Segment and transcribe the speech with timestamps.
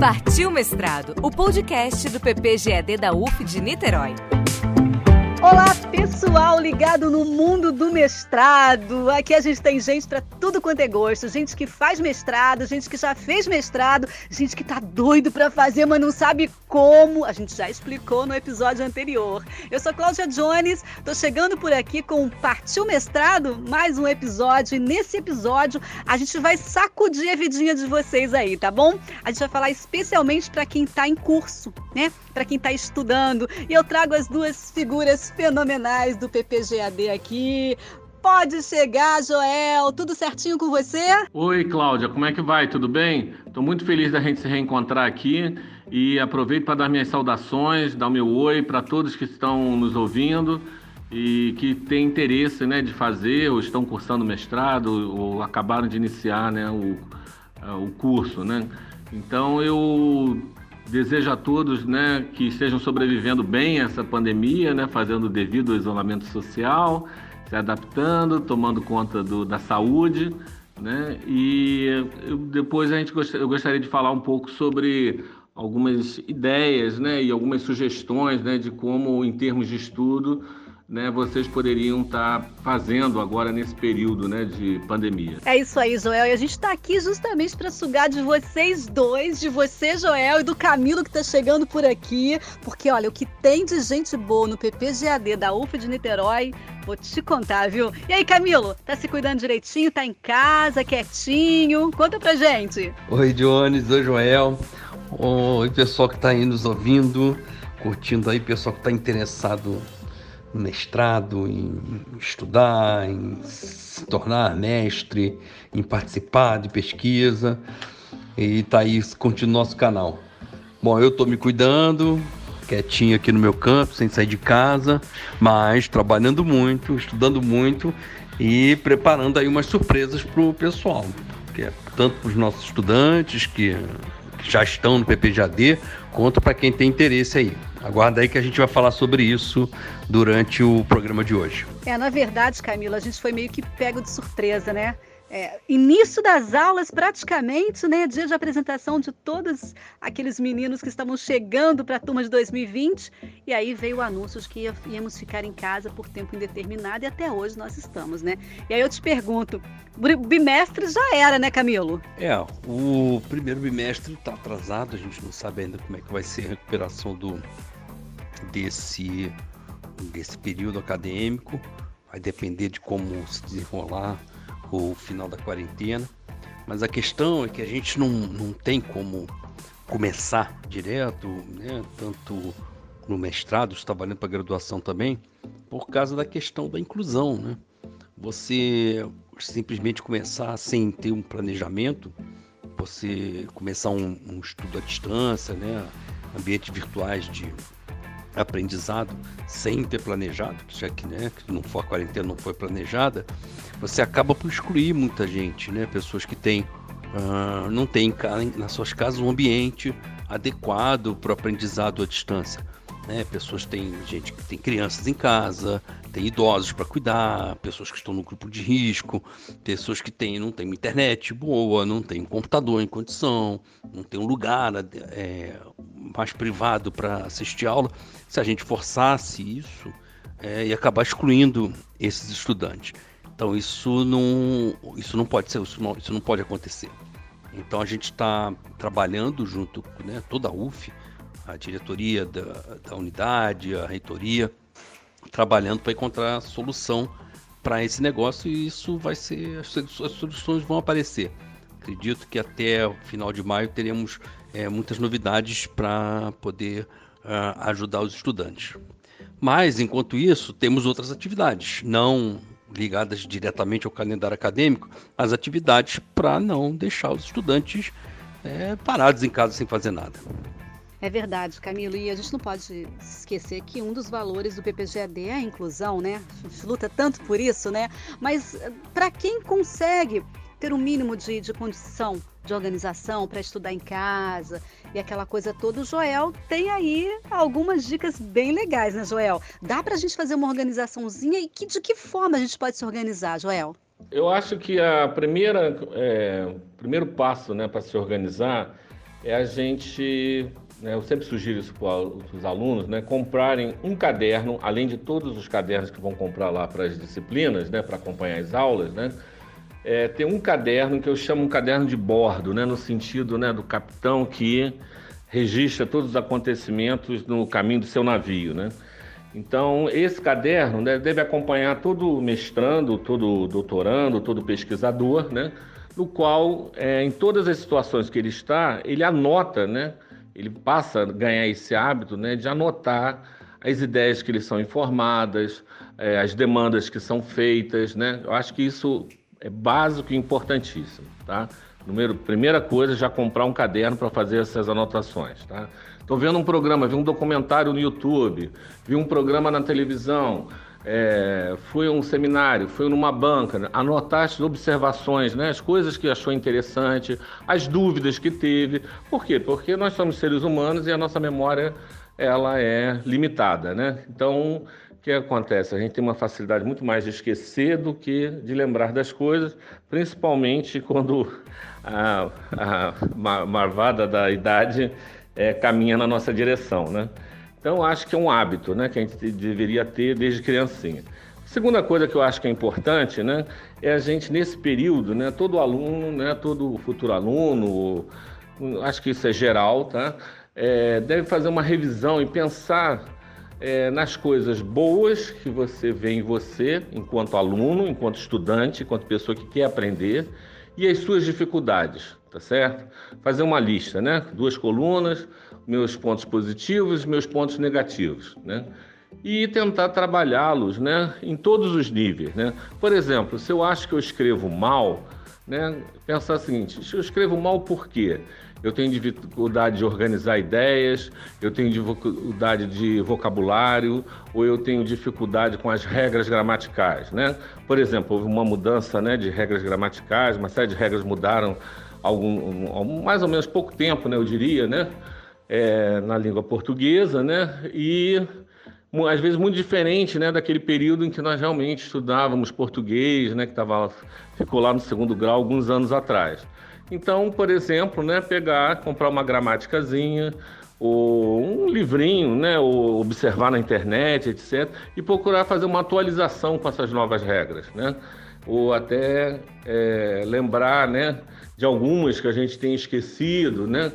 [0.00, 4.37] Partiu Mestrado, o podcast do PPGED da UF de Niterói.
[5.50, 9.08] Olá, pessoal ligado no mundo do mestrado.
[9.08, 12.86] Aqui a gente tem gente para tudo quanto é gosto, gente que faz mestrado, gente
[12.86, 17.24] que já fez mestrado, gente que tá doido para fazer, mas não sabe como.
[17.24, 19.42] A gente já explicou no episódio anterior.
[19.70, 24.78] Eu sou Cláudia Jones, tô chegando por aqui com Partiu Mestrado, mais um episódio e
[24.78, 28.98] nesse episódio a gente vai sacudir a vidinha de vocês aí, tá bom?
[29.24, 32.12] A gente vai falar especialmente para quem tá em curso, né?
[32.38, 33.48] Para quem tá estudando.
[33.68, 37.76] E eu trago as duas figuras fenomenais do PPGAD aqui.
[38.22, 39.92] Pode chegar, Joel.
[39.92, 41.02] Tudo certinho com você?
[41.32, 42.08] Oi, Cláudia.
[42.08, 42.68] Como é que vai?
[42.68, 43.34] Tudo bem?
[43.44, 45.52] Estou muito feliz da gente se reencontrar aqui
[45.90, 49.96] e aproveito para dar minhas saudações, dar o meu oi para todos que estão nos
[49.96, 50.62] ouvindo
[51.10, 56.52] e que têm interesse né, de fazer ou estão cursando mestrado ou acabaram de iniciar
[56.52, 56.96] né, o,
[57.82, 58.44] o curso.
[58.44, 58.64] Né?
[59.12, 60.40] Então eu
[60.90, 66.24] Desejo a todos né, que estejam sobrevivendo bem essa pandemia, né, fazendo o devido isolamento
[66.24, 67.06] social,
[67.46, 70.34] se adaptando, tomando conta do, da saúde.
[70.80, 76.18] Né, e eu, depois a gente gost, eu gostaria de falar um pouco sobre algumas
[76.26, 80.42] ideias né, e algumas sugestões né, de como, em termos de estudo,
[80.88, 85.36] né, vocês poderiam estar tá fazendo agora nesse período né, de pandemia.
[85.44, 86.26] É isso aí, Joel.
[86.26, 90.42] E a gente está aqui justamente para sugar de vocês dois, de você, Joel, e
[90.42, 92.40] do Camilo que está chegando por aqui.
[92.62, 96.54] Porque, olha, o que tem de gente boa no PPGAD da UF de Niterói,
[96.86, 97.92] vou te contar, viu?
[98.08, 99.90] E aí, Camilo, tá se cuidando direitinho?
[99.90, 101.90] Tá em casa, quietinho?
[101.90, 102.94] Conta pra gente.
[103.10, 103.90] Oi, Jones.
[103.90, 104.58] Oi, Joel.
[105.10, 107.38] Oi, pessoal que está aí nos ouvindo,
[107.82, 109.82] curtindo aí, pessoal que está interessado
[110.54, 111.80] mestrado, em
[112.18, 115.38] estudar, em se tornar mestre,
[115.72, 117.58] em participar de pesquisa.
[118.36, 120.18] E tá aí, continua nosso canal.
[120.80, 122.20] Bom, eu tô me cuidando,
[122.68, 125.00] quietinho aqui no meu campo, sem sair de casa,
[125.40, 127.92] mas trabalhando muito, estudando muito
[128.38, 131.04] e preparando aí umas surpresas pro pessoal,
[131.54, 133.76] que é tanto para os nossos estudantes que
[134.52, 135.78] já estão no PPJD,
[136.12, 137.56] quanto para quem tem interesse aí.
[137.82, 139.68] Aguarda aí que a gente vai falar sobre isso
[140.08, 141.66] durante o programa de hoje.
[141.86, 144.96] É, na verdade, Camila, a gente foi meio que pego de surpresa, né?
[145.30, 148.06] É, início das aulas, praticamente, né?
[148.06, 153.12] Dia de apresentação de todos aqueles meninos que estavam chegando para a turma de 2020.
[153.46, 157.06] E aí veio o anúncio de que íamos ficar em casa por tempo indeterminado e
[157.06, 158.36] até hoje nós estamos, né?
[158.70, 159.60] E aí eu te pergunto:
[160.26, 162.00] bimestre já era, né, Camilo?
[162.16, 162.34] É,
[162.66, 166.46] o primeiro bimestre está atrasado, a gente não sabe ainda como é que vai ser
[166.46, 167.42] a recuperação do,
[168.50, 169.30] desse,
[170.10, 171.60] desse período acadêmico.
[172.10, 174.18] Vai depender de como se desenrolar
[174.70, 176.08] o final da quarentena.
[176.66, 179.26] Mas a questão é que a gente não, não tem como
[179.86, 181.82] começar direto, né?
[181.96, 182.54] tanto
[183.08, 185.18] no mestrado, trabalhando para graduação também,
[185.70, 187.36] por causa da questão da inclusão.
[187.36, 187.56] Né?
[188.16, 189.08] Você
[189.38, 192.12] simplesmente começar sem ter um planejamento,
[192.76, 195.88] você começar um, um estudo à distância, né?
[196.38, 197.52] ambientes virtuais de
[198.40, 199.14] aprendizado
[199.46, 203.26] sem ter planejado, já que, né, que não for a quarentena não foi planejada,
[203.80, 205.86] você acaba por excluir muita gente, né?
[205.86, 206.62] Pessoas que têm
[207.14, 208.14] uh, não têm
[208.56, 209.94] nas suas casas um ambiente
[210.28, 212.64] adequado para o aprendizado à distância.
[213.08, 213.24] Né?
[213.24, 215.82] Pessoas têm gente que tem crianças em casa,
[216.12, 219.24] tem idosos para cuidar, pessoas que estão no grupo de risco,
[219.64, 223.60] pessoas que têm, não têm internet boa, não têm computador em condição,
[223.94, 224.74] não tem um lugar
[225.10, 225.58] é,
[226.14, 227.90] mais privado para assistir aula.
[228.28, 229.90] Se a gente forçasse isso,
[230.38, 232.92] é, ia acabar excluindo esses estudantes.
[233.34, 236.90] Então isso não, isso não pode ser, isso não, isso não pode acontecer.
[237.54, 240.92] Então a gente está trabalhando junto, né, toda a UF,
[241.48, 244.52] a diretoria da, da unidade, a reitoria,
[245.32, 247.10] trabalhando para encontrar solução
[247.62, 251.32] para esse negócio e isso vai ser, as, as soluções vão aparecer.
[251.80, 254.20] Acredito que até o final de maio teremos
[254.52, 256.86] é, muitas novidades para poder
[257.24, 258.76] uh, ajudar os estudantes.
[259.40, 262.40] Mas, enquanto isso, temos outras atividades, não
[262.74, 267.90] ligadas diretamente ao calendário acadêmico, as atividades para não deixar os estudantes
[268.44, 270.18] é, parados em casa sem fazer nada.
[271.00, 275.28] É verdade, Camilo, e a gente não pode esquecer que um dos valores do PPGAD
[275.28, 276.20] é a inclusão, né?
[276.44, 277.88] A gente luta tanto por isso, né?
[278.20, 280.24] Mas eh, para quem consegue
[280.58, 284.60] ter um mínimo de, de condição de organização para estudar em casa
[284.94, 289.40] e aquela coisa toda, o Joel tem aí algumas dicas bem legais, né, Joel?
[289.62, 292.76] Dá para a gente fazer uma organizaçãozinha e que, de que forma a gente pode
[292.76, 293.76] se organizar, Joel?
[294.10, 298.74] Eu acho que a primeira, é, primeiro passo né, para se organizar
[299.22, 304.58] é a gente, né, eu sempre sugiro isso para os alunos, né, comprarem um caderno,
[304.62, 308.38] além de todos os cadernos que vão comprar lá para as disciplinas, né, para acompanhar
[308.38, 309.12] as aulas, né,
[309.84, 313.52] é, tem um caderno que eu chamo um caderno de bordo, né, no sentido né,
[313.52, 314.72] do capitão que
[315.26, 318.68] registra todos os acontecimentos no caminho do seu navio, né.
[319.34, 325.52] Então, esse caderno né, deve acompanhar todo mestrando, todo doutorando, todo pesquisador, né,
[325.96, 329.94] no qual, é, em todas as situações que ele está, ele anota, né,
[330.38, 333.24] ele passa a ganhar esse hábito né, de anotar
[333.60, 335.64] as ideias que lhe são informadas,
[335.98, 337.96] é, as demandas que são feitas.
[337.96, 338.20] Né?
[338.22, 339.08] Eu acho que isso
[339.40, 341.08] é básico e importantíssimo.
[341.26, 341.48] Tá?
[341.84, 345.44] Número, primeira coisa, já comprar um caderno para fazer essas anotações.
[345.44, 345.68] Tá?
[345.98, 348.52] Estou vendo um programa, vi um documentário no YouTube,
[348.86, 350.46] vi um programa na televisão,
[350.84, 355.50] é, fui a um seminário, fui numa banca, anotar as observações, né?
[355.50, 358.82] as coisas que achou interessante, as dúvidas que teve.
[359.10, 359.38] Por quê?
[359.40, 361.74] Porque nós somos seres humanos e a nossa memória
[362.16, 363.74] ela é limitada.
[363.74, 363.98] Né?
[364.08, 365.74] Então, o que acontece?
[365.74, 369.56] A gente tem uma facilidade muito mais de esquecer do que de lembrar das coisas,
[369.88, 371.32] principalmente quando
[371.84, 374.92] a, a marvada da idade
[375.34, 377.08] é, caminha na nossa direção, né?
[377.68, 381.04] Então, acho que é um hábito, né, que a gente deveria ter desde criancinha.
[381.44, 383.44] Segunda coisa que eu acho que é importante, né,
[383.82, 388.06] é a gente nesse período, né, todo aluno, né, todo futuro aluno,
[388.82, 390.16] acho que isso é geral, tá,
[390.56, 393.04] é, deve fazer uma revisão e pensar
[393.60, 399.36] é, nas coisas boas que você vê em você, enquanto aluno, enquanto estudante, enquanto pessoa
[399.36, 400.26] que quer aprender,
[400.74, 402.84] e as suas dificuldades tá certo?
[403.20, 404.24] Fazer uma lista, né?
[404.32, 405.26] Duas colunas,
[405.66, 408.64] meus pontos positivos, meus pontos negativos, né?
[409.24, 411.14] E tentar trabalhá-los, né?
[411.22, 412.54] Em todos os níveis, né?
[412.80, 415.02] Por exemplo, se eu acho que eu escrevo mal,
[415.46, 415.82] né?
[416.06, 418.20] Pensar o seguinte: eu escrevo mal por quê?
[418.62, 424.04] Eu tenho dificuldade de organizar ideias, eu tenho dificuldade de vocabulário,
[424.34, 427.36] ou eu tenho dificuldade com as regras gramaticais, né?
[427.68, 431.56] Por exemplo, houve uma mudança, né, de regras gramaticais, uma série de regras mudaram
[432.02, 434.88] algum, mais ou menos pouco tempo, né, eu diria, né,
[435.48, 438.26] é, na língua portuguesa, né, e
[439.10, 443.52] às vezes muito diferente, né, daquele período em que nós realmente estudávamos português, né, que
[443.52, 443.90] tava,
[444.36, 446.46] ficou lá no segundo grau alguns anos atrás.
[446.90, 450.32] Então, por exemplo, né, pegar, comprar uma gramáticazinha,
[450.80, 456.68] ou um livrinho, né, ou observar na internet, etc, e procurar fazer uma atualização com
[456.68, 457.94] essas novas regras, né,
[458.46, 461.18] ou até é, lembrar, né,
[461.58, 463.92] de algumas que a gente tem esquecido, né?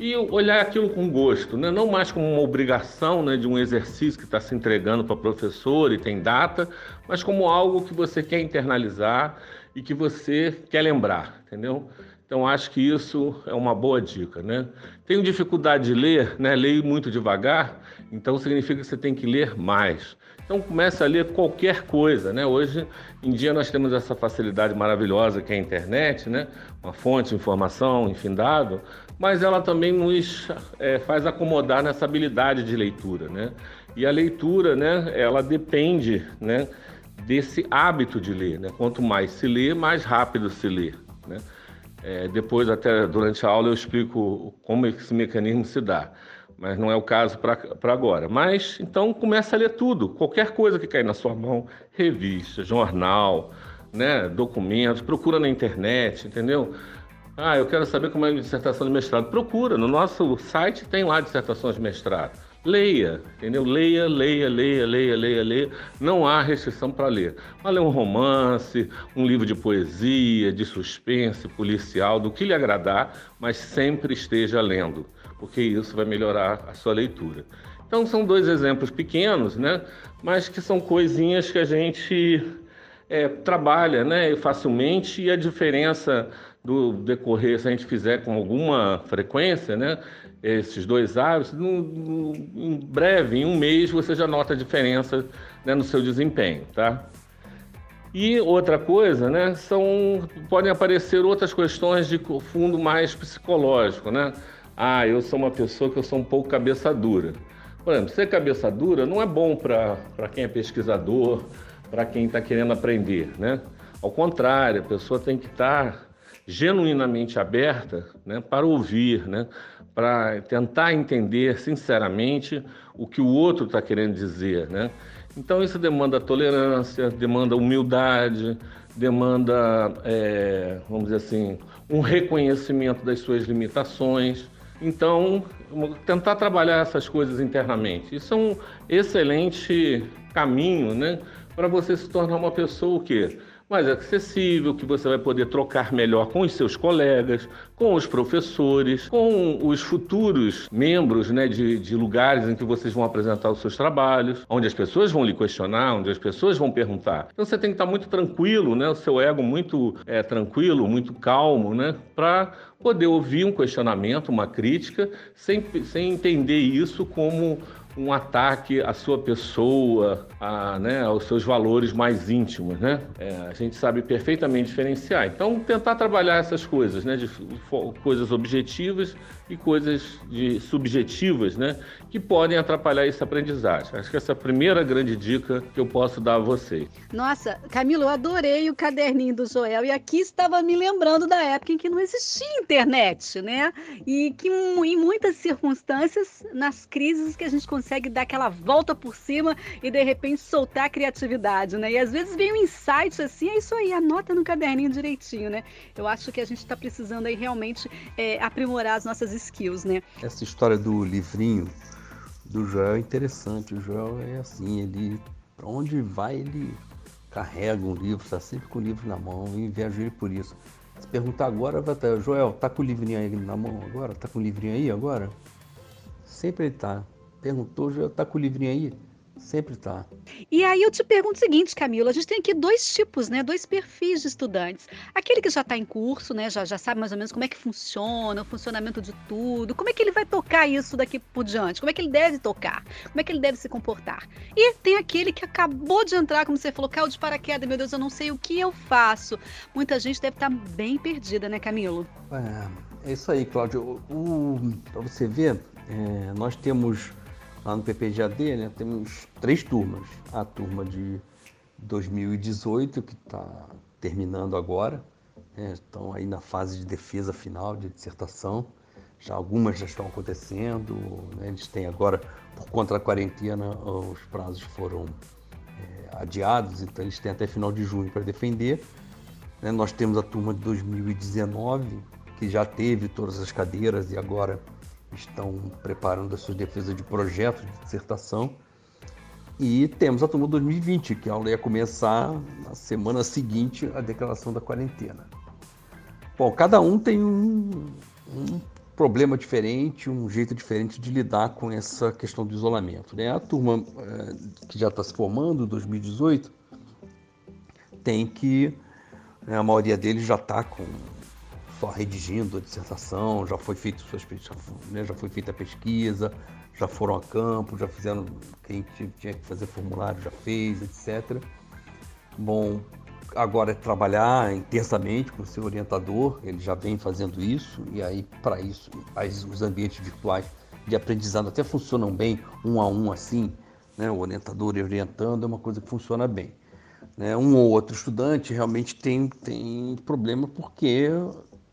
[0.00, 1.70] E olhar aquilo com gosto, né?
[1.70, 5.92] não mais como uma obrigação né, de um exercício que está se entregando para professor
[5.92, 6.68] e tem data,
[7.06, 9.38] mas como algo que você quer internalizar
[9.76, 11.88] e que você quer lembrar, entendeu?
[12.26, 14.66] Então acho que isso é uma boa dica, né?
[15.06, 16.56] Tenho dificuldade de ler, né?
[16.56, 20.16] Leio muito devagar, então significa que você tem que ler mais.
[20.44, 22.44] Então comece a ler qualquer coisa, né?
[22.44, 22.86] Hoje
[23.22, 26.46] em dia nós temos essa facilidade maravilhosa que é a internet, né?
[26.84, 28.82] Uma fonte de informação infindável,
[29.18, 30.48] mas ela também nos
[30.78, 33.52] é, faz acomodar nessa habilidade de leitura, né?
[33.96, 35.10] E a leitura, né?
[35.18, 36.68] Ela depende, né?
[37.24, 38.68] Desse hábito de ler, né?
[38.76, 40.92] Quanto mais se lê, mais rápido se lê,
[41.26, 41.38] né?
[42.02, 46.12] É, depois, até durante a aula, eu explico como esse mecanismo se dá
[46.56, 48.28] mas não é o caso para agora.
[48.28, 53.52] Mas então começa a ler tudo, qualquer coisa que cair na sua mão, revista, jornal,
[53.94, 56.74] né, documentos, procura na internet, entendeu?
[57.36, 59.30] Ah, eu quero saber como é a dissertação de mestrado.
[59.30, 62.38] Procura, no nosso site tem lá dissertações de mestrado.
[62.64, 63.62] Leia, entendeu?
[63.62, 65.70] Leia, leia, leia, leia, leia, leia.
[66.00, 67.36] Não há restrição para ler.
[67.62, 73.34] Mas ler um romance, um livro de poesia, de suspense, policial, do que lhe agradar,
[73.38, 75.04] mas sempre esteja lendo
[75.44, 77.44] porque isso vai melhorar a sua leitura.
[77.86, 79.82] Então são dois exemplos pequenos, né?
[80.22, 82.42] Mas que são coisinhas que a gente
[83.08, 84.34] é, trabalha, né?
[84.36, 86.28] Facilmente e a diferença
[86.64, 89.98] do decorrer, se a gente fizer com alguma frequência, né?
[90.42, 95.24] Esses dois hábitos, no, no, em breve, em um mês, você já nota a diferença
[95.64, 97.04] né, no seu desempenho, tá?
[98.12, 104.32] E outra coisa, né, são podem aparecer outras questões de fundo mais psicológico, né?
[104.76, 107.32] ah, eu sou uma pessoa que eu sou um pouco cabeça dura.
[107.84, 111.44] Por exemplo, ser cabeça dura não é bom para quem é pesquisador,
[111.94, 113.60] para quem está querendo aprender, né?
[114.02, 115.98] Ao contrário, a pessoa tem que estar tá
[116.44, 119.46] genuinamente aberta né, para ouvir, né,
[119.94, 122.60] para tentar entender sinceramente
[122.94, 124.68] o que o outro está querendo dizer.
[124.68, 124.90] Né?
[125.36, 128.58] Então, isso demanda tolerância, demanda humildade,
[128.96, 131.58] demanda, é, vamos dizer assim,
[131.88, 134.50] um reconhecimento das suas limitações
[134.82, 135.44] Então,
[136.04, 138.16] tentar trabalhar essas coisas internamente.
[138.16, 138.56] Isso é um
[138.88, 141.20] excelente caminho, né,
[141.54, 143.38] para você se tornar uma pessoa o quê?
[143.68, 149.08] mais acessível, que você vai poder trocar melhor com os seus colegas, com os professores,
[149.08, 153.76] com os futuros membros né, de, de lugares em que vocês vão apresentar os seus
[153.76, 157.28] trabalhos, onde as pessoas vão lhe questionar, onde as pessoas vão perguntar.
[157.32, 161.14] Então você tem que estar muito tranquilo, né, o seu ego muito é, tranquilo, muito
[161.14, 167.58] calmo, né, para poder ouvir um questionamento, uma crítica, sem, sem entender isso como
[167.96, 173.00] um ataque à sua pessoa, a, né, aos seus valores mais íntimos, né?
[173.18, 175.26] É, a gente sabe perfeitamente diferenciar.
[175.26, 177.30] Então, tentar trabalhar essas coisas, né, de,
[178.02, 179.16] coisas objetivas
[179.48, 181.78] e coisas de, subjetivas, né,
[182.10, 183.98] que podem atrapalhar essa aprendizagem.
[183.98, 186.88] Acho que essa é a primeira grande dica que eu posso dar a vocês.
[187.12, 191.72] Nossa, Camilo, eu adorei o caderninho do Joel e aqui estava me lembrando da época
[191.72, 193.72] em que não existia internet, né?
[194.06, 199.14] E que em muitas circunstâncias, nas crises que a gente consegue dar aquela volta por
[199.14, 201.92] cima e de repente soltar a criatividade, né?
[201.92, 205.62] E às vezes vem um insight assim, é isso aí, anota no caderninho direitinho, né?
[205.96, 210.02] Eu acho que a gente está precisando aí realmente é, aprimorar as nossas skills, né?
[210.22, 211.68] Essa história do livrinho
[212.44, 213.74] do Joel é interessante.
[213.74, 215.20] O Joel é assim, ele
[215.56, 216.74] para onde vai ele
[217.30, 220.56] carrega um livro, está sempre com o livro na mão e invejo ele por isso.
[221.00, 224.14] Se perguntar agora, vai estar, Joel, tá com o livrinho aí na mão agora?
[224.14, 225.28] Tá com o livrinho aí agora?
[226.24, 227.02] Sempre ele tá.
[227.42, 228.92] Perguntou, Joel, tá com o livrinho aí?
[229.36, 230.06] Sempre tá.
[230.50, 233.42] E aí eu te pergunto o seguinte, Camila, a gente tem aqui dois tipos, né?
[233.42, 234.88] Dois perfis de estudantes.
[235.12, 236.48] Aquele que já está em curso, né?
[236.48, 239.90] Já, já sabe mais ou menos como é que funciona, o funcionamento de tudo, como
[239.90, 242.84] é que ele vai tocar isso daqui por diante, como é que ele deve tocar,
[243.08, 244.28] como é que ele deve se comportar.
[244.56, 247.92] E tem aquele que acabou de entrar, como você falou, caiu de paraquedas, meu Deus,
[247.92, 249.38] eu não sei o que eu faço.
[249.74, 252.06] Muita gente deve estar tá bem perdida, né, Camilo?
[252.30, 254.00] É, é isso aí, Cláudio.
[254.92, 257.10] Para você ver, é, nós temos
[257.64, 260.06] Lá no PPGAD, né, temos três turmas.
[260.30, 261.18] A turma de
[261.78, 263.66] 2018, que está
[263.98, 265.02] terminando agora,
[265.56, 268.66] né, estão aí na fase de defesa final de dissertação.
[269.18, 270.94] Já, algumas já estão acontecendo,
[271.38, 272.20] né, eles têm agora,
[272.54, 275.06] por conta da quarentena, os prazos foram
[275.80, 278.84] é, adiados, então eles têm até final de junho para defender.
[279.62, 281.98] Né, nós temos a turma de 2019,
[282.38, 284.60] que já teve todas as cadeiras e agora
[285.14, 288.54] estão preparando as suas defesas de projeto de dissertação.
[289.58, 292.32] E temos a turma 2020, que a aula ia começar
[292.66, 295.28] na semana seguinte à declaração da quarentena.
[296.36, 297.86] Bom, cada um tem um,
[298.28, 298.60] um
[298.96, 303.14] problema diferente, um jeito diferente de lidar com essa questão do isolamento.
[303.14, 303.30] Né?
[303.30, 306.50] A turma é, que já está se formando, 2018,
[308.02, 308.76] tem que,
[309.46, 310.84] né, a maioria deles já está com
[311.80, 314.54] só redigindo a dissertação, já foi, feito suas, já,
[314.90, 316.32] né, já foi feita a pesquisa,
[316.74, 318.26] já foram a campo, já fizeram,
[318.66, 318.84] quem
[319.18, 321.42] tinha que fazer formulário já fez, etc.
[322.36, 322.80] Bom,
[323.34, 328.24] agora é trabalhar intensamente com o seu orientador, ele já vem fazendo isso, e aí
[328.42, 330.46] para isso as, os ambientes virtuais
[330.86, 333.52] de aprendizado até funcionam bem, um a um assim,
[333.96, 336.52] né, o orientador orientando é uma coisa que funciona bem.
[337.16, 337.36] Né?
[337.36, 341.08] Um ou outro estudante realmente tem, tem problema porque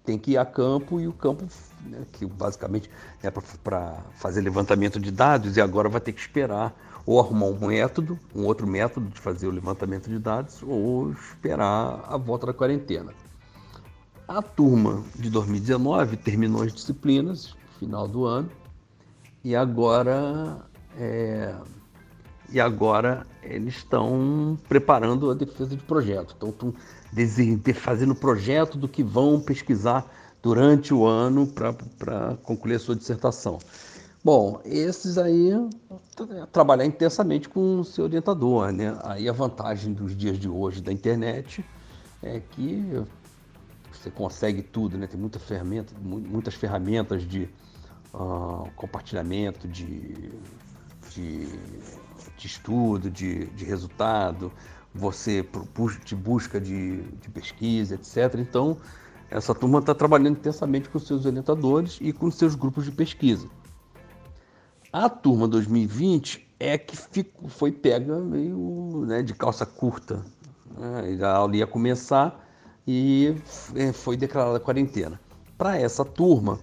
[0.04, 1.46] tem que ir a campo e o campo,
[1.86, 2.90] né, que basicamente
[3.22, 7.68] é para fazer levantamento de dados, e agora vai ter que esperar ou arrumar um
[7.68, 12.54] método, um outro método de fazer o levantamento de dados, ou esperar a volta da
[12.54, 13.14] quarentena.
[14.28, 18.50] A turma de 2019 terminou as disciplinas, final do ano,
[19.44, 20.58] e agora
[20.98, 21.56] é,
[22.52, 26.36] e agora eles estão preparando a defesa de projeto.
[26.38, 26.74] Então,
[27.76, 30.06] fazendo projeto do que vão pesquisar
[30.42, 33.60] durante o ano para concluir a sua dissertação.
[34.24, 35.52] Bom, esses aí
[36.52, 38.96] trabalhar intensamente com o seu orientador, né?
[39.04, 41.66] Aí a vantagem dos dias de hoje da internet
[42.22, 43.04] é que
[43.92, 45.08] você consegue tudo, né?
[45.08, 47.50] Tem muita ferramenta, muitas ferramentas de
[48.14, 50.32] uh, compartilhamento de,
[51.10, 51.48] de,
[52.38, 54.52] de estudo, de, de resultado,
[54.94, 55.46] você
[56.04, 58.40] de busca de, de pesquisa, etc.
[58.40, 58.78] Então,
[59.30, 63.48] essa turma está trabalhando intensamente com seus orientadores e com seus grupos de pesquisa.
[64.92, 66.98] A turma 2020 é que
[67.48, 70.26] foi pega meio né, de calça curta.
[70.78, 71.18] Né?
[71.24, 72.46] A aula ia começar
[72.86, 73.36] e
[73.76, 75.20] é, foi declarada quarentena.
[75.58, 76.60] Para essa turma,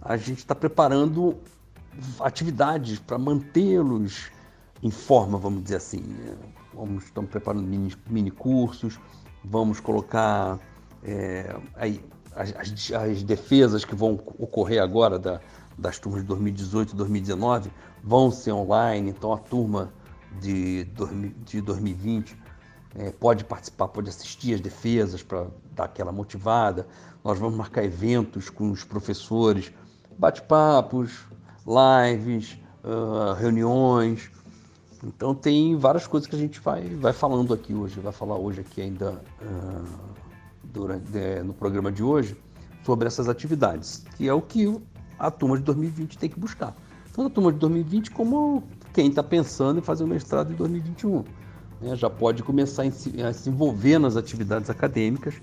[0.00, 1.36] a gente está preparando
[2.20, 4.30] atividades para mantê-los
[4.82, 6.02] em forma, vamos dizer assim.
[6.76, 9.00] Vamos, estamos preparando mini, mini cursos,
[9.42, 10.58] vamos colocar
[11.02, 12.04] é, aí,
[12.34, 15.40] as, as, defesas que vão ocorrer agora da,
[15.78, 17.72] das turmas de 2018 e 2019
[18.04, 19.90] vão ser online, então a turma
[20.38, 20.84] de,
[21.46, 22.36] de 2020
[22.96, 26.86] é, pode participar, pode assistir as defesas para dar aquela motivada.
[27.24, 29.72] Nós vamos marcar eventos com os professores,
[30.18, 31.24] bate-papos,
[31.66, 34.30] lives, uh, reuniões.
[35.06, 38.60] Então tem várias coisas que a gente vai, vai falando aqui hoje, vai falar hoje
[38.60, 39.84] aqui ainda uh,
[40.64, 42.36] durante, é, no programa de hoje
[42.84, 44.80] sobre essas atividades, que é o que
[45.18, 46.74] a turma de 2020 tem que buscar.
[47.12, 51.24] Tanto a turma de 2020 como quem está pensando em fazer o mestrado em 2021.
[51.80, 51.96] Né?
[51.96, 55.34] Já pode começar a se, a se envolver nas atividades acadêmicas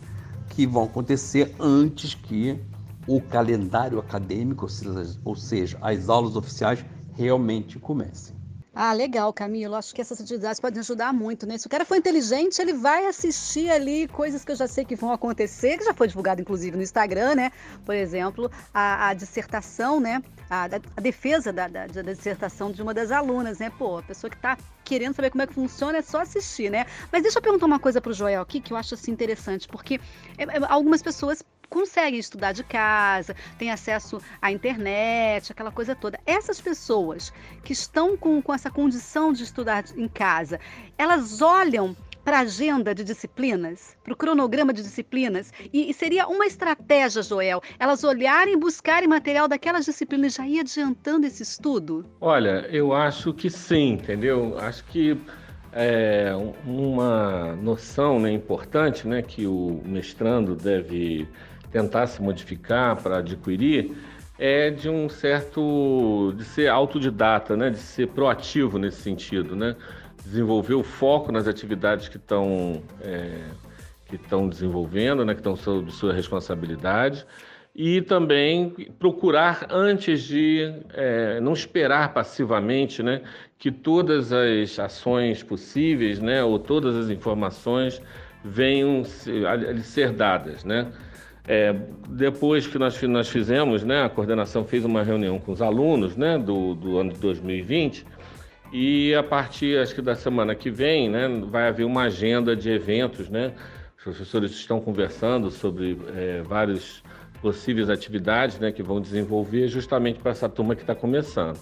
[0.49, 2.59] que vão acontecer antes que
[3.07, 8.42] o calendário acadêmico, ou seja, ou seja as aulas oficiais, realmente comecem.
[8.75, 9.75] Ah, legal, Camilo.
[9.75, 11.59] Acho que essas atividades podem ajudar muito, né?
[11.59, 14.95] Se o cara for inteligente, ele vai assistir ali coisas que eu já sei que
[14.95, 17.51] vão acontecer, que já foi divulgado, inclusive, no Instagram, né?
[17.85, 20.23] Por exemplo, a, a dissertação, né?
[20.49, 20.65] A,
[20.97, 23.71] a defesa da, da, da, dissertação de uma das alunas, né?
[23.77, 26.87] Pô, a pessoa que está querendo saber como é que funciona é só assistir, né?
[27.11, 29.67] Mas deixa eu perguntar uma coisa para o Joel aqui, que eu acho assim interessante,
[29.67, 29.99] porque
[30.35, 36.19] é, é, algumas pessoas conseguem estudar de casa, têm acesso à internet, aquela coisa toda.
[36.25, 40.59] Essas pessoas que estão com, com essa condição de estudar em casa,
[40.97, 46.27] elas olham para a agenda de disciplinas, para o cronograma de disciplinas, e, e, seria
[46.27, 52.05] uma estratégia, Joel, elas olharem, buscarem material daquelas disciplinas já ir adiantando esse estudo?
[52.21, 54.57] Olha, eu acho que sim, entendeu?
[54.57, 55.19] Acho que
[55.73, 56.31] é
[56.65, 61.27] uma noção né, importante né, que o mestrando deve
[61.73, 63.91] tentar se modificar para adquirir
[64.37, 69.75] é de um certo de ser autodidata, né, de ser proativo nesse sentido, né,
[70.23, 73.39] desenvolver o foco nas atividades que estão é,
[74.05, 77.25] que estão desenvolvendo, né, que estão sob sua responsabilidade.
[77.75, 83.23] E também procurar antes de é, não esperar passivamente, né,
[83.57, 87.99] que todas as ações possíveis, né, ou todas as informações
[88.43, 90.91] venham a ser dadas, né.
[91.45, 91.75] É,
[92.09, 96.37] depois que nós, nós fizemos, né, a coordenação fez uma reunião com os alunos né,
[96.37, 98.05] do, do ano de 2020
[98.71, 102.69] e a partir, acho que da semana que vem, né, vai haver uma agenda de
[102.69, 103.53] eventos, né?
[103.97, 107.03] Os professores estão conversando sobre é, várias
[107.39, 111.59] possíveis atividades né, que vão desenvolver justamente para essa turma que está começando.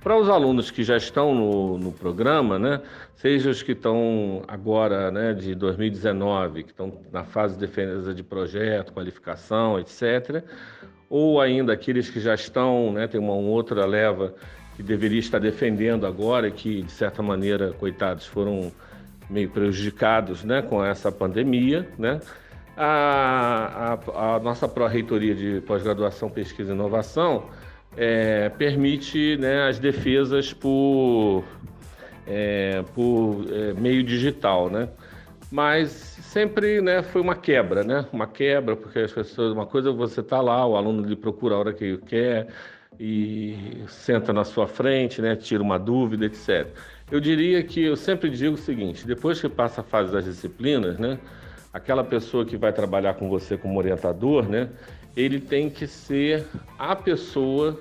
[0.00, 2.80] Para os alunos que já estão no, no programa, né,
[3.16, 8.22] seja os que estão agora né, de 2019, que estão na fase de defesa de
[8.22, 10.42] projeto, qualificação, etc.,
[11.10, 14.34] ou ainda aqueles que já estão, né, tem uma outra leva
[14.74, 18.72] que deveria estar defendendo agora, que de certa maneira, coitados, foram
[19.28, 22.20] meio prejudicados né, com essa pandemia, né?
[22.76, 27.44] A, a, a nossa pró-reitoria de pós-graduação, pesquisa e inovação
[27.96, 31.44] é, permite né, as defesas por,
[32.26, 34.88] é, por é, meio digital, né?
[35.50, 38.06] Mas sempre né, foi uma quebra, né?
[38.12, 41.56] Uma quebra, porque as pessoas, uma coisa é você tá lá, o aluno lhe procura
[41.56, 42.46] a hora que quer
[42.98, 45.34] e senta na sua frente, né?
[45.34, 46.68] Tira uma dúvida, etc.
[47.10, 50.98] Eu diria que eu sempre digo o seguinte: depois que passa a fase das disciplinas,
[50.98, 51.18] né?
[51.72, 54.68] Aquela pessoa que vai trabalhar com você como orientador, né?
[55.16, 56.46] Ele tem que ser
[56.78, 57.80] a pessoa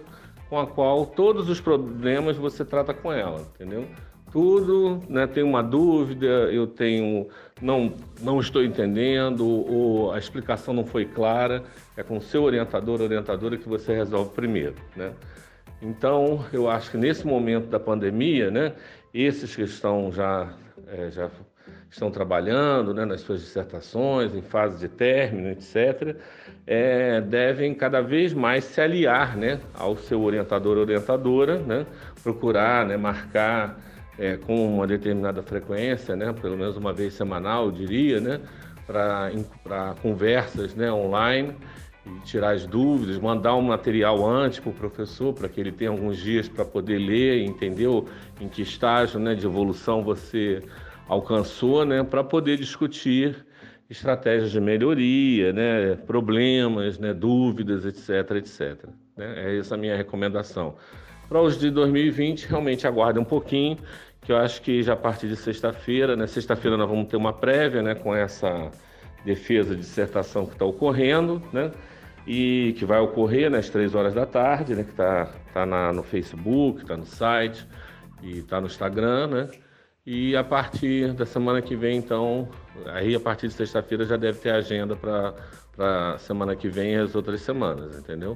[0.50, 3.86] com a qual todos os problemas você trata com ela, entendeu?
[4.32, 7.28] Tudo, né, tem uma dúvida, eu tenho,
[7.62, 11.64] não, não estou entendendo, ou a explicação não foi clara,
[11.98, 15.14] é com o seu orientador, orientadora que você resolve primeiro, né?
[15.82, 18.74] Então, eu acho que nesse momento da pandemia, né,
[19.14, 20.54] esses que estão já,
[20.88, 21.30] é, já
[21.90, 26.18] estão trabalhando né, nas suas dissertações, em fase de término, etc.,
[26.72, 31.84] é, devem cada vez mais se aliar né, ao seu orientador ou orientadora, né,
[32.22, 33.80] procurar né, marcar
[34.20, 38.40] é, com uma determinada frequência, né, pelo menos uma vez semanal, eu diria, né,
[38.86, 41.56] para conversas né, online
[42.06, 45.90] e tirar as dúvidas, mandar um material antes para o professor, para que ele tenha
[45.90, 47.90] alguns dias para poder ler e entender
[48.40, 50.62] em que estágio né, de evolução você
[51.08, 53.44] alcançou, né, para poder discutir
[53.90, 58.86] estratégias de melhoria, né, problemas, né, dúvidas, etc, etc.
[59.18, 59.34] Né?
[59.36, 60.76] É essa a minha recomendação.
[61.28, 63.78] Para os de 2020, realmente aguardem um pouquinho,
[64.22, 67.34] que eu acho que já a partir de sexta-feira, né, sexta-feira nós vamos ter uma
[67.34, 68.70] prévia, né, com essa
[69.26, 71.72] defesa de dissertação que está ocorrendo, né,
[72.28, 75.94] e que vai ocorrer né, às três horas da tarde, né, que está tá, tá
[75.94, 77.66] no Facebook, está no site
[78.22, 79.50] e está no Instagram, né,
[80.12, 82.50] e a partir da semana que vem, então,
[82.88, 87.14] aí a partir de sexta-feira já deve ter agenda para semana que vem e as
[87.14, 88.36] outras semanas, entendeu?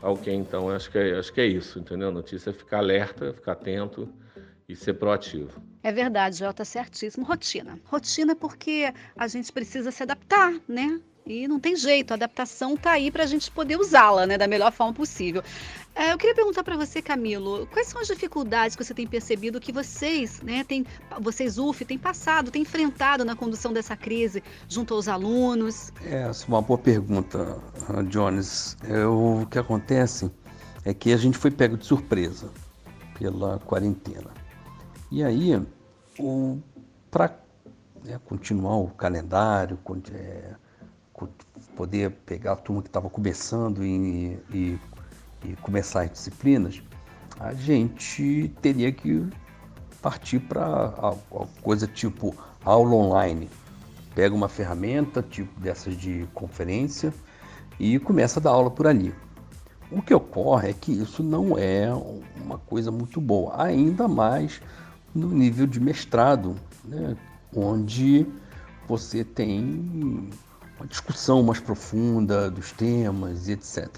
[0.00, 2.08] Ok, então acho que, é, acho que é isso, entendeu?
[2.08, 4.08] A notícia é ficar alerta, ficar atento
[4.66, 5.62] e ser proativo.
[5.82, 7.26] É verdade, Jota, certíssimo.
[7.26, 7.78] Rotina.
[7.84, 10.98] Rotina porque a gente precisa se adaptar, né?
[11.24, 14.48] E não tem jeito, a adaptação está aí para a gente poder usá-la né, da
[14.48, 15.42] melhor forma possível.
[15.94, 19.60] É, eu queria perguntar para você, Camilo, quais são as dificuldades que você tem percebido
[19.60, 20.86] que vocês, né, tem,
[21.20, 25.92] vocês UF, têm passado, têm enfrentado na condução dessa crise junto aos alunos?
[26.04, 27.58] É, essa é uma boa pergunta,
[28.08, 28.76] Jones.
[28.88, 30.30] É, o que acontece
[30.84, 32.50] é que a gente foi pego de surpresa
[33.18, 34.30] pela quarentena.
[35.10, 35.60] E aí,
[37.10, 37.38] para
[38.02, 39.78] né, continuar o calendário,
[40.12, 40.54] é,
[41.76, 44.78] poder pegar a turma que estava começando e, e,
[45.44, 46.82] e, começar as disciplinas,
[47.40, 49.26] a gente teria que
[50.00, 50.92] partir para
[51.62, 53.48] coisa tipo aula online.
[54.14, 57.12] Pega uma ferramenta tipo dessas de conferência
[57.78, 59.14] e começa a dar aula por ali.
[59.90, 61.92] O que ocorre é que isso não é
[62.42, 64.60] uma coisa muito boa, ainda mais
[65.14, 67.16] no nível de mestrado, né,
[67.54, 68.26] onde
[68.88, 70.30] você tem
[70.82, 73.88] uma discussão mais profunda dos temas e etc.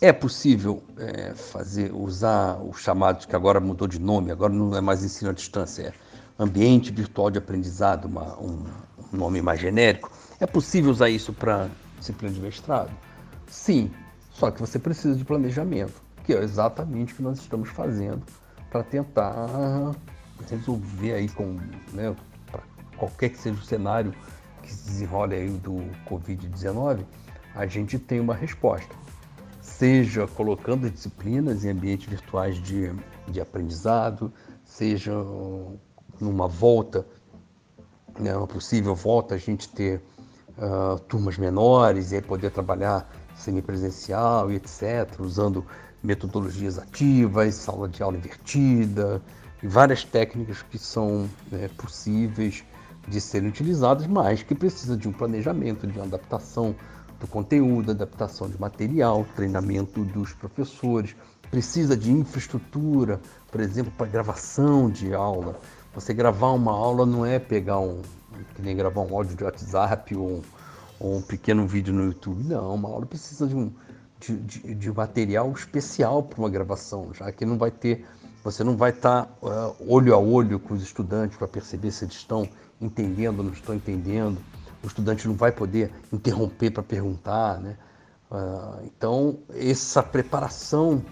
[0.00, 4.80] É possível é, fazer, usar os chamados, que agora mudou de nome, agora não é
[4.80, 5.92] mais ensino à distância, é
[6.38, 8.64] ambiente virtual de aprendizado, uma, um,
[9.12, 10.12] um nome mais genérico.
[10.38, 12.92] É possível usar isso para disciplina de mestrado?
[13.48, 13.90] Sim,
[14.30, 18.22] só que você precisa de planejamento, que é exatamente o que nós estamos fazendo
[18.70, 19.48] para tentar
[20.48, 21.58] resolver aí com
[21.92, 22.14] né,
[22.96, 24.14] qualquer que seja o cenário
[24.68, 25.76] que se desenrola aí do
[26.06, 27.00] Covid-19,
[27.54, 28.94] a gente tem uma resposta.
[29.62, 32.92] Seja colocando disciplinas em ambientes virtuais de,
[33.26, 34.30] de aprendizado,
[34.64, 35.12] seja
[36.20, 37.06] numa volta,
[38.18, 40.02] né, uma possível volta, a gente ter
[40.58, 45.64] uh, turmas menores e aí poder trabalhar semipresencial e etc., usando
[46.02, 49.22] metodologias ativas, sala de aula invertida
[49.62, 52.64] e várias técnicas que são né, possíveis
[53.08, 56.74] de serem utilizados, mas que precisa de um planejamento, de uma adaptação
[57.18, 61.16] do conteúdo, adaptação de material, treinamento dos professores,
[61.50, 65.58] precisa de infraestrutura, por exemplo, para gravação de aula.
[65.94, 68.02] Você gravar uma aula não é pegar um,
[68.54, 70.42] que nem gravar um áudio de WhatsApp ou,
[71.00, 72.44] ou um pequeno vídeo no YouTube.
[72.44, 73.72] Não, uma aula precisa de um
[74.20, 78.04] de, de, de material especial para uma gravação, já que não vai ter,
[78.42, 82.04] você não vai estar tá, uh, olho a olho com os estudantes para perceber se
[82.04, 82.48] eles estão
[82.80, 84.38] entendendo não estão entendendo.
[84.82, 87.76] O estudante não vai poder interromper para perguntar, né?
[88.30, 91.02] Uh, então, essa preparação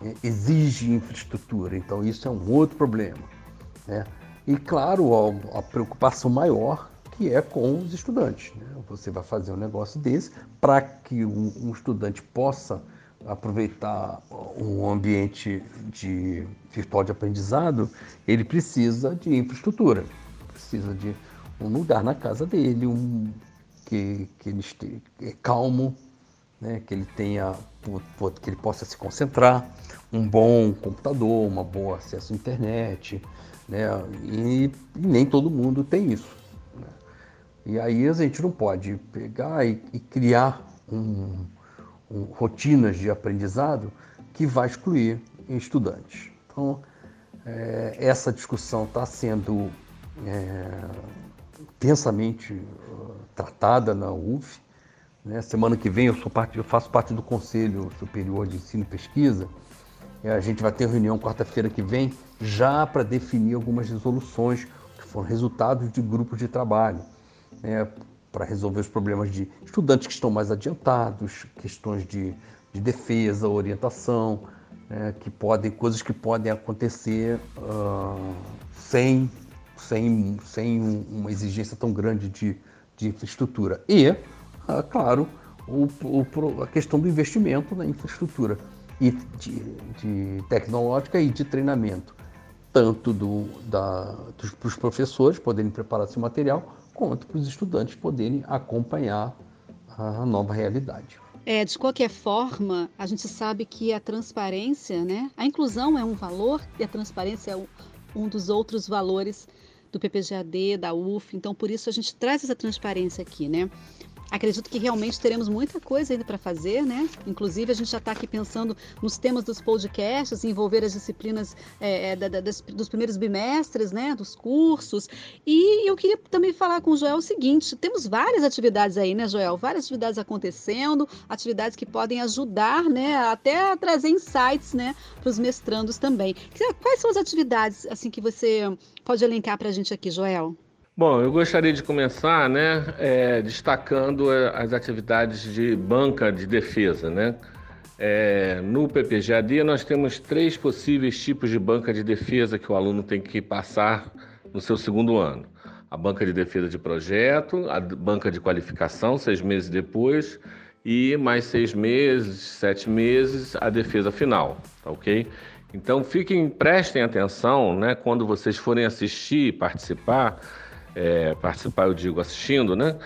[0.00, 3.18] é, exige infraestrutura, então isso é um outro problema.
[3.86, 4.04] Né?
[4.46, 8.52] E, claro, a, a, preocupação maior que é com os estudantes.
[8.54, 8.64] Né?
[8.88, 12.80] Você vai fazer um negócio desse para que um, um, estudante possa
[13.26, 14.22] aproveitar
[14.56, 17.90] um ambiente de virtual de aprendizado,
[18.26, 20.04] ele precisa de infraestrutura
[20.72, 21.14] precisa de
[21.60, 23.30] um lugar na casa dele, um
[23.84, 25.94] que, que ele esteja é calmo,
[26.60, 27.54] né, que ele tenha
[28.40, 29.68] que ele possa se concentrar,
[30.12, 33.20] um bom computador, uma boa acesso à internet,
[33.68, 33.86] né,
[34.22, 36.34] e, e nem todo mundo tem isso.
[36.74, 36.86] Né.
[37.66, 41.44] E aí a gente não pode pegar e, e criar um,
[42.10, 43.92] um, rotinas de aprendizado
[44.32, 46.30] que vai excluir estudantes.
[46.46, 46.80] Então,
[47.44, 49.70] é, essa discussão está sendo
[50.26, 50.84] é,
[51.60, 54.60] intensamente uh, tratada na UF.
[55.24, 55.40] Né?
[55.42, 58.86] Semana que vem eu, sou parte, eu faço parte do Conselho Superior de Ensino e
[58.86, 59.48] Pesquisa.
[60.24, 64.64] A gente vai ter reunião quarta-feira que vem já para definir algumas resoluções
[64.96, 67.00] que foram resultados de grupos de trabalho,
[67.60, 67.88] né?
[68.30, 72.34] para resolver os problemas de estudantes que estão mais adiantados, questões de,
[72.72, 74.44] de defesa, orientação,
[74.88, 75.12] né?
[75.18, 78.34] que podem, coisas que podem acontecer uh,
[78.76, 79.28] sem
[79.88, 82.56] sem, sem uma exigência tão grande de,
[82.96, 83.82] de infraestrutura.
[83.88, 84.14] E,
[84.68, 85.28] ah, claro,
[85.66, 88.58] o, o, a questão do investimento na infraestrutura
[89.00, 89.60] e de,
[90.00, 92.14] de tecnológica e de treinamento,
[92.72, 94.16] tanto do, da,
[94.80, 99.34] professores poderem preparar seu material, quanto para os estudantes poderem acompanhar
[99.98, 101.20] a nova realidade.
[101.44, 105.28] É, de qualquer forma, a gente sabe que a transparência, né?
[105.36, 107.66] A inclusão é um valor e a transparência é
[108.14, 109.48] um dos outros valores
[109.92, 111.36] do PPGAD, da UF.
[111.36, 113.70] Então, por isso a gente traz essa transparência aqui, né?
[114.32, 117.06] Acredito que realmente teremos muita coisa ainda para fazer, né?
[117.26, 122.16] Inclusive, a gente já está aqui pensando nos temas dos podcasts, envolver as disciplinas é,
[122.16, 124.14] da, da, das, dos primeiros bimestres, né?
[124.14, 125.06] Dos cursos.
[125.46, 129.28] E eu queria também falar com o Joel o seguinte: temos várias atividades aí, né,
[129.28, 129.58] Joel?
[129.58, 133.14] Várias atividades acontecendo, atividades que podem ajudar, né?
[133.16, 134.96] Até trazer insights, né?
[135.20, 136.34] Para os mestrandos também.
[136.80, 138.62] Quais são as atividades, assim, que você
[139.04, 140.56] pode elencar para a gente aqui, Joel?
[140.94, 147.08] Bom, eu gostaria de começar, né, é, destacando é, as atividades de banca de defesa,
[147.08, 147.34] né.
[147.98, 153.02] É, no PPGAD nós temos três possíveis tipos de banca de defesa que o aluno
[153.02, 154.12] tem que passar
[154.52, 155.46] no seu segundo ano.
[155.90, 160.38] A banca de defesa de projeto, a banca de qualificação, seis meses depois,
[160.84, 165.26] e mais seis meses, sete meses, a defesa final, tá ok?
[165.72, 170.38] Então fiquem, prestem atenção, né, quando vocês forem assistir, participar,
[170.94, 172.96] é, participar, eu digo assistindo, né?